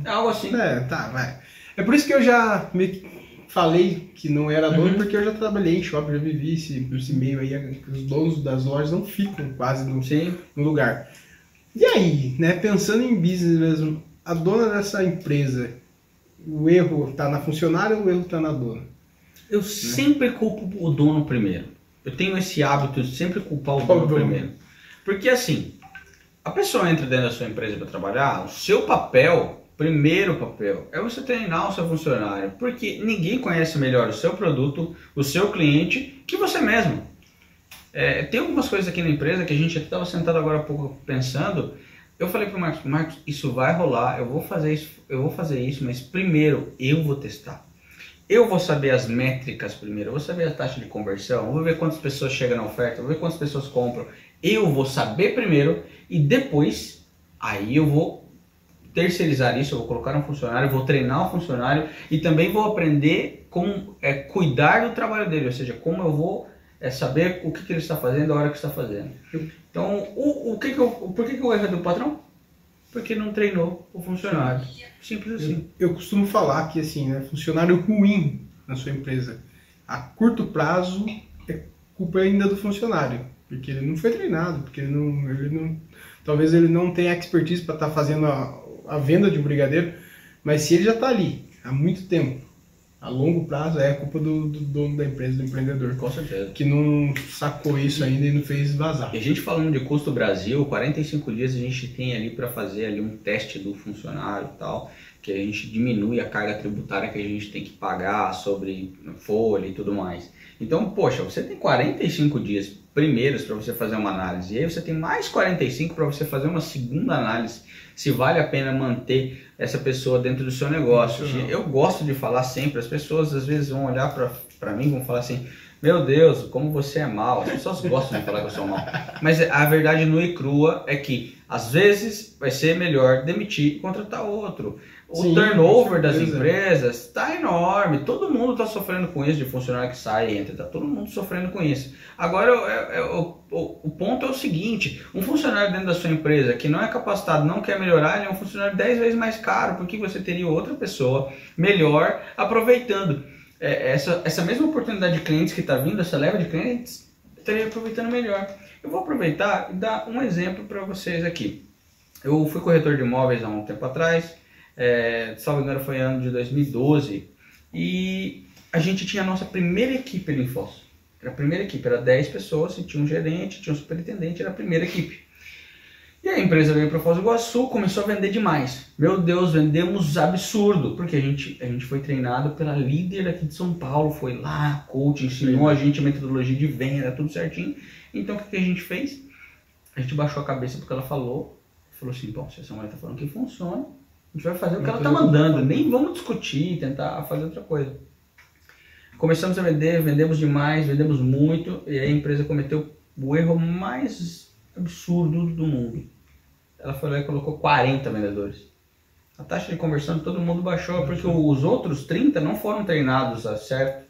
É, 0.04 0.10
algo 0.10 0.28
assim. 0.28 0.54
É, 0.54 0.80
tá, 0.80 1.08
vai. 1.12 1.38
É 1.76 1.82
por 1.82 1.94
isso 1.94 2.06
que 2.06 2.14
eu 2.14 2.22
já 2.22 2.70
que 2.72 3.04
falei 3.48 4.10
que 4.14 4.28
não 4.28 4.50
era 4.50 4.70
dono, 4.70 4.88
Uhum. 4.88 4.94
por 4.94 5.14
eu 5.14 5.24
já 5.24 5.32
trabalhei 5.32 5.78
em 5.78 5.82
shopping, 5.82 6.12
já 6.12 6.18
vivi 6.18 6.54
esse, 6.54 6.88
esse 6.92 7.12
meio 7.12 7.40
aí, 7.40 7.54
os 7.92 8.02
donos 8.02 8.42
das 8.42 8.64
lojas 8.64 8.90
não 8.90 9.04
ficam 9.04 9.52
quase 9.56 9.84
no, 9.88 10.00
no 10.56 10.62
lugar. 10.64 11.08
E 11.74 11.84
aí, 11.84 12.34
né, 12.38 12.54
pensando 12.54 13.02
em 13.02 13.14
business 13.14 13.58
mesmo, 13.58 14.02
a 14.24 14.34
dona 14.34 14.70
dessa 14.70 15.04
empresa, 15.04 15.70
o 16.46 16.68
erro 16.68 17.12
tá 17.16 17.28
na 17.28 17.40
funcionária 17.40 17.96
ou 17.96 18.04
o 18.04 18.10
erro 18.10 18.24
tá 18.24 18.40
na 18.40 18.52
dona? 18.52 18.82
Eu 19.50 19.62
sempre 19.62 20.30
culpo 20.30 20.70
o 20.84 20.90
dono 20.90 21.24
primeiro. 21.24 21.66
Eu 22.04 22.16
tenho 22.16 22.36
esse 22.36 22.62
hábito 22.62 23.02
de 23.02 23.14
sempre 23.14 23.40
culpar 23.40 23.76
o 23.76 23.86
Qual 23.86 24.00
dono 24.00 24.08
dono? 24.08 24.20
primeiro. 24.26 24.52
Porque 25.04 25.28
assim, 25.28 25.74
a 26.44 26.50
pessoa 26.50 26.90
entra 26.90 27.06
dentro 27.06 27.26
da 27.26 27.30
sua 27.30 27.46
empresa 27.46 27.76
para 27.76 27.86
trabalhar, 27.86 28.44
o 28.44 28.48
seu 28.48 28.82
papel, 28.82 29.63
primeiro 29.76 30.36
papel, 30.36 30.88
é 30.92 31.00
você 31.00 31.22
treinar 31.22 31.68
o 31.68 31.72
seu 31.74 31.88
funcionário. 31.88 32.52
Porque 32.58 33.00
ninguém 33.04 33.38
conhece 33.38 33.78
melhor 33.78 34.08
o 34.08 34.12
seu 34.12 34.34
produto, 34.34 34.94
o 35.14 35.22
seu 35.22 35.50
cliente, 35.50 36.22
que 36.26 36.36
você 36.36 36.60
mesmo. 36.60 37.06
É, 37.92 38.24
tem 38.24 38.40
algumas 38.40 38.68
coisas 38.68 38.88
aqui 38.88 39.02
na 39.02 39.08
empresa 39.08 39.44
que 39.44 39.52
a 39.52 39.56
gente 39.56 39.78
estava 39.78 40.04
sentado 40.04 40.36
agora 40.36 40.58
há 40.58 40.62
pouco 40.62 40.98
pensando. 41.06 41.74
Eu 42.18 42.28
falei 42.28 42.48
para 42.48 42.56
o 42.56 42.60
Marcos, 42.60 42.84
Marcos, 42.84 43.18
isso 43.26 43.52
vai 43.52 43.72
rolar, 43.74 44.18
eu 44.18 44.26
vou 44.26 44.42
fazer 44.42 44.72
isso, 44.72 45.02
eu 45.08 45.22
vou 45.22 45.30
fazer 45.30 45.60
isso, 45.60 45.84
mas 45.84 46.00
primeiro 46.00 46.72
eu 46.78 47.02
vou 47.02 47.16
testar. 47.16 47.66
Eu 48.28 48.48
vou 48.48 48.58
saber 48.58 48.90
as 48.90 49.06
métricas 49.06 49.74
primeiro, 49.74 50.08
eu 50.08 50.12
vou 50.12 50.20
saber 50.20 50.48
a 50.48 50.50
taxa 50.50 50.80
de 50.80 50.86
conversão, 50.86 51.52
vou 51.52 51.62
ver 51.62 51.76
quantas 51.76 51.98
pessoas 51.98 52.32
chegam 52.32 52.56
na 52.56 52.64
oferta, 52.64 53.02
vou 53.02 53.10
ver 53.10 53.18
quantas 53.18 53.38
pessoas 53.38 53.66
compram. 53.66 54.06
Eu 54.42 54.72
vou 54.72 54.86
saber 54.86 55.34
primeiro 55.34 55.82
e 56.08 56.18
depois 56.18 57.06
aí 57.38 57.76
eu 57.76 57.86
vou 57.86 58.23
terceirizar 58.94 59.58
isso, 59.58 59.74
eu 59.74 59.80
vou 59.80 59.88
colocar 59.88 60.16
um 60.16 60.22
funcionário, 60.22 60.70
vou 60.70 60.86
treinar 60.86 61.26
o 61.26 61.30
funcionário 61.30 61.88
e 62.08 62.18
também 62.18 62.52
vou 62.52 62.64
aprender 62.64 63.46
como 63.50 63.96
é, 64.00 64.14
cuidar 64.14 64.88
do 64.88 64.94
trabalho 64.94 65.28
dele, 65.28 65.46
ou 65.46 65.52
seja, 65.52 65.74
como 65.74 66.02
eu 66.02 66.12
vou 66.12 66.48
é, 66.80 66.90
saber 66.90 67.40
o 67.44 67.50
que, 67.50 67.64
que 67.64 67.72
ele 67.72 67.80
está 67.80 67.96
fazendo, 67.96 68.32
a 68.32 68.36
hora 68.36 68.50
que 68.50 68.56
está 68.56 68.70
fazendo. 68.70 69.10
Então, 69.70 70.08
o, 70.14 70.52
o 70.52 70.58
que 70.58 70.72
que 70.72 70.78
eu, 70.78 70.88
por 70.90 71.26
que, 71.26 71.36
que 71.36 71.42
eu 71.42 71.52
erro 71.52 71.68
do 71.68 71.82
patrão? 71.82 72.20
Porque 72.92 73.16
não 73.16 73.32
treinou 73.32 73.88
o 73.92 74.00
funcionário. 74.00 74.64
Simples 75.02 75.42
assim. 75.42 75.68
Eu, 75.78 75.88
eu 75.88 75.94
costumo 75.94 76.26
falar 76.26 76.68
que 76.68 76.78
assim, 76.78 77.10
né, 77.10 77.20
funcionário 77.22 77.80
ruim 77.80 78.46
na 78.66 78.76
sua 78.76 78.92
empresa, 78.92 79.42
a 79.86 79.98
curto 79.98 80.46
prazo 80.46 81.04
é 81.48 81.62
culpa 81.94 82.20
ainda 82.20 82.48
do 82.48 82.56
funcionário, 82.56 83.26
porque 83.48 83.72
ele 83.72 83.84
não 83.84 83.96
foi 83.96 84.12
treinado, 84.12 84.62
porque 84.62 84.80
ele 84.80 84.92
não, 84.92 85.30
ele 85.30 85.50
não 85.50 85.80
talvez 86.24 86.54
ele 86.54 86.68
não 86.68 86.92
tenha 86.92 87.16
expertise 87.16 87.62
para 87.62 87.74
estar 87.74 87.90
fazendo 87.90 88.26
a, 88.26 88.63
a 88.86 88.98
venda 88.98 89.30
de 89.30 89.38
um 89.38 89.42
brigadeiro, 89.42 89.94
mas 90.42 90.62
se 90.62 90.74
ele 90.74 90.84
já 90.84 90.94
está 90.94 91.08
ali 91.08 91.44
há 91.62 91.72
muito 91.72 92.02
tempo, 92.06 92.44
a 93.00 93.10
longo 93.10 93.44
prazo 93.44 93.78
é 93.78 93.92
culpa 93.92 94.18
do, 94.18 94.48
do 94.48 94.60
dono 94.60 94.96
da 94.96 95.04
empresa, 95.04 95.36
do 95.36 95.44
empreendedor, 95.44 95.94
Com 95.96 96.10
certeza. 96.10 96.50
que 96.52 96.64
não 96.64 97.12
sacou 97.28 97.78
isso 97.78 98.02
ainda 98.02 98.24
e 98.24 98.32
não 98.32 98.42
fez 98.42 98.74
vazar. 98.74 99.14
E 99.14 99.18
a 99.18 99.20
gente 99.20 99.42
falando 99.42 99.70
de 99.70 99.84
custo 99.84 100.10
Brasil, 100.10 100.64
45 100.64 101.30
dias 101.32 101.54
a 101.54 101.58
gente 101.58 101.88
tem 101.88 102.16
ali 102.16 102.30
para 102.30 102.48
fazer 102.48 102.86
ali 102.86 103.02
um 103.02 103.14
teste 103.14 103.58
do 103.58 103.74
funcionário 103.74 104.48
e 104.54 104.58
tal, 104.58 104.90
que 105.20 105.30
a 105.30 105.36
gente 105.36 105.68
diminui 105.68 106.18
a 106.18 106.24
carga 106.24 106.54
tributária 106.54 107.10
que 107.10 107.18
a 107.18 107.22
gente 107.22 107.50
tem 107.50 107.62
que 107.62 107.70
pagar 107.72 108.32
sobre 108.32 108.94
folha 109.18 109.66
e 109.66 109.72
tudo 109.72 109.92
mais. 109.92 110.30
Então, 110.58 110.90
poxa, 110.90 111.22
você 111.22 111.42
tem 111.42 111.56
45 111.56 112.40
dias 112.40 112.68
primeiros 112.94 113.42
para 113.42 113.56
você 113.56 113.74
fazer 113.74 113.96
uma 113.96 114.12
análise, 114.12 114.54
e 114.54 114.58
aí 114.58 114.70
você 114.70 114.80
tem 114.80 114.94
mais 114.94 115.28
45 115.28 115.94
para 115.94 116.04
você 116.06 116.24
fazer 116.24 116.46
uma 116.46 116.60
segunda 116.60 117.16
análise, 117.16 117.62
se 117.94 118.10
vale 118.10 118.38
a 118.38 118.46
pena 118.46 118.72
manter 118.72 119.46
essa 119.58 119.78
pessoa 119.78 120.18
dentro 120.18 120.44
do 120.44 120.50
seu 120.50 120.68
negócio. 120.68 121.26
Não. 121.26 121.48
Eu 121.48 121.64
gosto 121.64 122.04
de 122.04 122.14
falar 122.14 122.42
sempre, 122.42 122.78
as 122.78 122.86
pessoas 122.86 123.34
às 123.34 123.46
vezes 123.46 123.68
vão 123.68 123.86
olhar 123.86 124.14
para 124.58 124.72
mim 124.72 124.86
e 124.86 124.90
vão 124.90 125.04
falar 125.04 125.20
assim, 125.20 125.46
meu 125.84 126.04
Deus, 126.04 126.44
como 126.44 126.72
você 126.72 127.00
é 127.00 127.06
mal. 127.06 127.42
As 127.42 127.50
pessoas 127.50 127.80
gostam 127.82 128.18
de 128.18 128.24
falar 128.24 128.40
que 128.40 128.46
eu 128.46 128.50
sou 128.50 128.66
mal. 128.66 128.80
Mas 129.20 129.40
a 129.50 129.64
verdade 129.66 130.04
nua 130.06 130.22
e 130.24 130.34
crua 130.34 130.82
é 130.88 130.96
que, 130.96 131.36
às 131.48 131.70
vezes, 131.70 132.36
vai 132.40 132.50
ser 132.50 132.76
melhor 132.76 133.24
demitir 133.24 133.76
e 133.76 133.78
contratar 133.80 134.22
outro. 134.24 134.78
O 135.06 135.16
Sim, 135.22 135.34
turnover 135.34 136.00
das 136.00 136.16
empresas 136.16 136.96
está 137.06 137.36
enorme. 137.36 137.98
Todo 138.00 138.32
mundo 138.32 138.52
está 138.52 138.66
sofrendo 138.66 139.08
com 139.08 139.24
isso, 139.24 139.38
de 139.38 139.44
funcionário 139.44 139.90
que 139.90 139.96
sai 139.96 140.30
e 140.32 140.38
entra. 140.38 140.52
Está 140.52 140.64
todo 140.64 140.86
mundo 140.86 141.08
sofrendo 141.10 141.50
com 141.50 141.62
isso. 141.62 141.94
Agora, 142.18 142.52
o, 143.12 143.38
o- 143.50 143.80
o 143.84 143.90
ponto 143.90 144.24
é 144.26 144.30
o 144.30 144.34
seguinte: 144.34 145.04
um 145.14 145.20
funcionário 145.22 145.70
dentro 145.70 145.86
da 145.86 145.94
sua 145.94 146.10
empresa 146.10 146.54
que 146.54 146.68
não 146.68 146.82
é 146.82 146.88
capacitado, 146.88 147.44
não 147.44 147.60
quer 147.60 147.78
melhorar, 147.78 148.16
ele 148.16 148.26
é 148.26 148.30
um 148.30 148.34
funcionário 148.34 148.76
10 148.76 148.98
vezes 148.98 149.14
mais 149.14 149.36
caro, 149.36 149.76
porque 149.76 149.98
você 149.98 150.18
teria 150.18 150.48
outra 150.48 150.74
pessoa 150.74 151.30
melhor 151.56 152.20
aproveitando 152.36 153.22
é, 153.64 153.92
essa, 153.92 154.20
essa 154.26 154.44
mesma 154.44 154.66
oportunidade 154.66 155.14
de 155.14 155.24
clientes 155.24 155.54
que 155.54 155.62
está 155.62 155.78
vindo, 155.78 155.98
essa 155.98 156.18
leva 156.18 156.36
de 156.36 156.50
clientes, 156.50 157.10
estaria 157.38 157.66
aproveitando 157.66 158.10
melhor. 158.12 158.46
Eu 158.82 158.90
vou 158.90 159.00
aproveitar 159.00 159.70
e 159.70 159.74
dar 159.74 160.06
um 160.06 160.20
exemplo 160.20 160.64
para 160.64 160.84
vocês 160.84 161.24
aqui. 161.24 161.64
Eu 162.22 162.46
fui 162.46 162.60
corretor 162.60 162.94
de 162.94 163.02
imóveis 163.02 163.42
há 163.42 163.48
um 163.48 163.64
tempo 163.64 163.82
atrás, 163.86 164.34
é, 164.76 165.34
salvo 165.38 165.62
engano 165.62 165.80
foi 165.80 165.98
ano 165.98 166.20
de 166.20 166.30
2012, 166.30 167.30
e 167.72 168.46
a 168.70 168.78
gente 168.78 169.06
tinha 169.06 169.22
a 169.22 169.26
nossa 169.26 169.46
primeira 169.46 169.94
equipe 169.94 170.30
ali 170.30 170.42
em 170.42 170.46
Foz. 170.46 170.82
Era 171.18 171.30
a 171.30 171.34
primeira 171.34 171.64
equipe, 171.64 171.86
era 171.86 172.02
10 172.02 172.28
pessoas, 172.28 172.76
tinha 172.76 173.02
um 173.02 173.06
gerente, 173.06 173.62
tinha 173.62 173.72
um 173.72 173.76
superintendente, 173.76 174.42
era 174.42 174.50
a 174.50 174.54
primeira 174.54 174.84
equipe. 174.84 175.23
E 176.24 176.28
a 176.30 176.40
empresa 176.40 176.72
veio 176.72 176.88
para 176.88 176.98
Foz 176.98 177.18
do 177.18 177.22
Iguaçu, 177.22 177.66
começou 177.66 178.02
a 178.02 178.06
vender 178.06 178.30
demais. 178.30 178.86
Meu 178.96 179.20
Deus, 179.20 179.52
vendemos 179.52 180.16
absurdo, 180.16 180.96
porque 180.96 181.16
a 181.16 181.20
gente, 181.20 181.62
a 181.62 181.66
gente 181.66 181.84
foi 181.84 182.00
treinado 182.00 182.54
pela 182.56 182.74
líder 182.74 183.28
aqui 183.28 183.44
de 183.44 183.52
São 183.52 183.74
Paulo, 183.74 184.10
foi 184.10 184.34
lá, 184.38 184.86
coach, 184.88 185.26
ensinou 185.26 185.68
a 185.68 185.74
gente 185.74 186.00
a 186.00 186.02
metodologia 186.02 186.56
de 186.56 186.66
venda, 186.66 187.12
tudo 187.12 187.30
certinho. 187.30 187.76
Então 188.14 188.36
o 188.36 188.38
que, 188.38 188.48
que 188.48 188.56
a 188.56 188.60
gente 188.60 188.80
fez? 188.80 189.22
A 189.94 190.00
gente 190.00 190.14
baixou 190.14 190.42
a 190.42 190.46
cabeça 190.46 190.78
porque 190.78 190.94
ela 190.94 191.02
falou, 191.02 191.60
falou 192.00 192.14
assim, 192.14 192.32
bom, 192.32 192.48
se 192.48 192.62
essa 192.62 192.72
mulher 192.72 192.88
tá 192.88 192.96
falando 192.96 193.18
que 193.18 193.28
funciona, 193.28 193.82
a 193.82 194.38
gente 194.38 194.44
vai 194.44 194.54
fazer 194.54 194.78
o 194.78 194.82
que 194.82 194.88
ela 194.88 195.02
tá 195.02 195.12
mandando, 195.12 195.62
nem 195.62 195.90
vamos 195.90 196.14
discutir, 196.14 196.80
tentar 196.80 197.22
fazer 197.24 197.44
outra 197.44 197.60
coisa. 197.60 197.98
Começamos 199.18 199.58
a 199.58 199.62
vender, 199.62 200.02
vendemos 200.02 200.38
demais, 200.38 200.86
vendemos 200.86 201.20
muito, 201.20 201.82
e 201.86 201.98
aí 201.98 202.06
a 202.06 202.10
empresa 202.10 202.44
cometeu 202.44 202.96
o 203.14 203.36
erro 203.36 203.58
mais 203.58 204.54
absurdo 204.74 205.44
do 205.50 205.66
mundo. 205.66 206.13
Ela 206.84 206.92
foi 206.92 207.10
lá 207.10 207.18
e 207.18 207.24
colocou 207.24 207.56
40 207.56 208.10
vendedores. 208.10 208.58
A 209.38 209.42
taxa 209.42 209.72
de 209.72 209.78
conversão 209.78 210.18
de 210.18 210.22
todo 210.22 210.38
mundo 210.38 210.60
baixou 210.60 211.06
porque 211.06 211.26
os 211.26 211.64
outros 211.64 212.04
30 212.04 212.40
não 212.40 212.56
foram 212.56 212.84
treinados 212.84 213.46
a 213.46 213.56
certo 213.56 214.04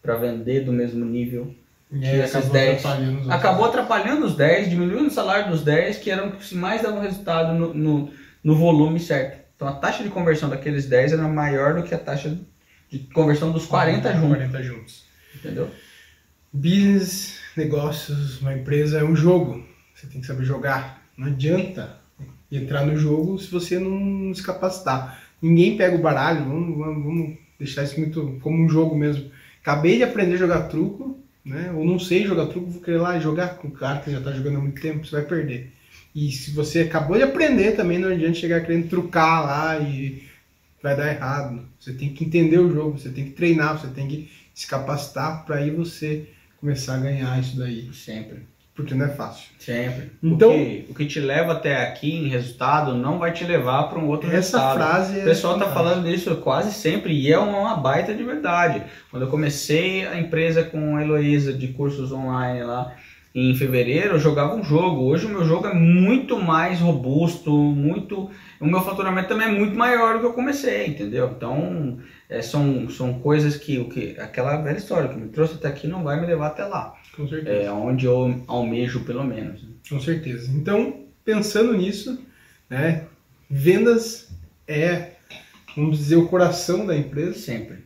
para 0.00 0.14
vender 0.14 0.64
do 0.64 0.72
mesmo 0.72 1.04
nível 1.04 1.52
E 1.90 1.98
que 1.98 2.06
esses 2.06 2.36
acabou 2.36 2.52
10. 2.52 2.78
atrapalhando 2.78 3.20
os. 3.20 3.30
Acabou 3.30 3.64
atrapalhando 3.66 4.26
os 4.26 4.36
10, 4.36 4.70
diminuindo 4.70 5.08
o 5.08 5.10
salário 5.10 5.50
dos 5.50 5.62
10, 5.62 5.98
que 5.98 6.10
eram 6.12 6.28
os 6.28 6.48
que 6.48 6.54
mais 6.54 6.80
davam 6.80 7.00
resultado 7.00 7.54
no, 7.54 7.74
no, 7.74 8.10
no 8.42 8.54
volume 8.56 9.00
certo. 9.00 9.42
Então 9.56 9.66
a 9.66 9.72
taxa 9.72 10.04
de 10.04 10.08
conversão 10.08 10.48
daqueles 10.48 10.86
10 10.86 11.14
era 11.14 11.26
maior 11.26 11.74
do 11.74 11.82
que 11.82 11.94
a 11.94 11.98
taxa 11.98 12.38
de 12.88 13.00
conversão 13.12 13.50
dos 13.50 13.66
40 13.66 14.12
juntos. 14.14 14.28
40 14.28 14.62
juntos. 14.62 15.04
Entendeu? 15.34 15.68
Business, 16.52 17.40
negócios, 17.56 18.40
uma 18.40 18.54
empresa 18.54 19.00
é 19.00 19.04
um 19.04 19.16
jogo. 19.16 19.66
Você 19.94 20.06
tem 20.06 20.20
que 20.20 20.26
saber 20.26 20.44
jogar. 20.44 21.02
Não 21.16 21.26
adianta 21.26 22.01
entrar 22.56 22.84
no 22.84 22.96
jogo 22.96 23.38
se 23.38 23.50
você 23.50 23.78
não 23.78 24.34
se 24.34 24.42
capacitar. 24.42 25.20
Ninguém 25.40 25.76
pega 25.76 25.96
o 25.96 26.02
baralho, 26.02 26.44
vamos, 26.44 26.76
vamos, 26.76 27.04
vamos 27.04 27.38
deixar 27.58 27.84
isso 27.84 27.98
muito 27.98 28.38
como 28.40 28.62
um 28.62 28.68
jogo 28.68 28.96
mesmo. 28.96 29.30
Acabei 29.60 29.96
de 29.96 30.04
aprender 30.04 30.34
a 30.34 30.38
jogar 30.38 30.62
truco, 30.62 31.18
né? 31.44 31.72
Ou 31.74 31.84
não 31.84 31.98
sei 31.98 32.24
jogar 32.24 32.46
truco, 32.46 32.70
vou 32.70 32.82
querer 32.82 32.98
lá 32.98 33.18
jogar 33.18 33.56
com 33.56 33.68
o 33.68 33.72
cara 33.72 34.00
que 34.00 34.10
já 34.10 34.18
está 34.18 34.32
jogando 34.32 34.58
há 34.58 34.60
muito 34.60 34.80
tempo, 34.80 35.06
você 35.06 35.16
vai 35.16 35.24
perder. 35.24 35.72
E 36.14 36.30
se 36.30 36.50
você 36.50 36.80
acabou 36.80 37.16
de 37.16 37.22
aprender 37.22 37.72
também, 37.72 37.98
não 37.98 38.10
adianta 38.10 38.34
chegar 38.34 38.60
querendo 38.60 38.88
trucar 38.88 39.44
lá 39.44 39.78
e 39.78 40.22
vai 40.82 40.96
dar 40.96 41.12
errado. 41.12 41.66
Você 41.80 41.92
tem 41.92 42.12
que 42.12 42.24
entender 42.24 42.58
o 42.58 42.72
jogo, 42.72 42.98
você 42.98 43.08
tem 43.08 43.24
que 43.24 43.30
treinar, 43.30 43.78
você 43.78 43.88
tem 43.88 44.06
que 44.06 44.30
se 44.54 44.66
capacitar 44.66 45.44
para 45.46 45.56
aí 45.56 45.70
você 45.70 46.28
começar 46.60 46.96
a 46.96 47.00
ganhar 47.00 47.40
isso 47.40 47.56
daí. 47.56 47.90
Sempre. 47.94 48.51
Porque 48.74 48.94
não 48.94 49.04
é 49.04 49.08
fácil. 49.10 49.50
Sempre. 49.58 50.12
Então- 50.22 50.50
o, 50.50 50.54
que, 50.54 50.86
o 50.90 50.94
que 50.94 51.04
te 51.06 51.20
leva 51.20 51.52
até 51.52 51.82
aqui 51.82 52.10
em 52.16 52.28
resultado 52.28 52.94
não 52.94 53.18
vai 53.18 53.30
te 53.30 53.44
levar 53.44 53.82
para 53.84 53.98
um 53.98 54.08
outro 54.08 54.28
Essa 54.28 54.56
resultado. 54.58 54.76
frase 54.78 55.18
é 55.18 55.22
O 55.22 55.24
pessoal 55.26 55.54
tá 55.58 55.66
fantástica. 55.66 55.88
falando 55.90 56.08
disso 56.08 56.36
quase 56.36 56.72
sempre 56.72 57.12
e 57.12 57.30
é 57.30 57.38
uma, 57.38 57.58
uma 57.58 57.76
baita 57.76 58.14
de 58.14 58.22
verdade. 58.24 58.82
Quando 59.10 59.24
eu 59.24 59.28
comecei 59.30 60.06
a 60.06 60.18
empresa 60.18 60.62
com 60.64 60.96
a 60.96 61.02
Heloísa 61.02 61.52
de 61.52 61.68
cursos 61.68 62.12
online 62.12 62.62
lá 62.62 62.94
em 63.34 63.54
fevereiro, 63.54 64.14
eu 64.14 64.18
jogava 64.18 64.54
um 64.54 64.64
jogo. 64.64 65.02
Hoje 65.04 65.26
o 65.26 65.28
meu 65.28 65.44
jogo 65.44 65.66
é 65.66 65.74
muito 65.74 66.38
mais 66.40 66.80
robusto, 66.80 67.50
muito. 67.52 68.30
O 68.58 68.66
meu 68.66 68.80
faturamento 68.80 69.28
também 69.28 69.48
é 69.48 69.50
muito 69.50 69.76
maior 69.76 70.14
do 70.14 70.20
que 70.20 70.26
eu 70.26 70.32
comecei, 70.32 70.86
entendeu? 70.86 71.30
Então 71.36 71.98
é, 72.28 72.40
são, 72.40 72.88
são 72.88 73.14
coisas 73.20 73.54
que, 73.56 73.78
o 73.78 73.88
que. 73.90 74.16
Aquela 74.18 74.56
velha 74.56 74.78
história 74.78 75.10
que 75.10 75.16
me 75.16 75.28
trouxe 75.28 75.54
até 75.54 75.68
aqui 75.68 75.86
não 75.86 76.02
vai 76.02 76.18
me 76.18 76.26
levar 76.26 76.46
até 76.48 76.64
lá. 76.64 76.94
Com 77.16 77.28
certeza. 77.28 77.56
É 77.56 77.72
onde 77.72 78.06
eu 78.06 78.42
almejo 78.46 79.00
pelo 79.04 79.24
menos. 79.24 79.62
né? 79.62 79.68
Com 79.88 80.00
certeza. 80.00 80.50
Então, 80.52 81.04
pensando 81.24 81.74
nisso, 81.74 82.18
né, 82.70 83.06
vendas 83.50 84.30
é, 84.66 85.12
vamos 85.76 85.98
dizer, 85.98 86.16
o 86.16 86.28
coração 86.28 86.86
da 86.86 86.96
empresa. 86.96 87.34
Sempre. 87.38 87.84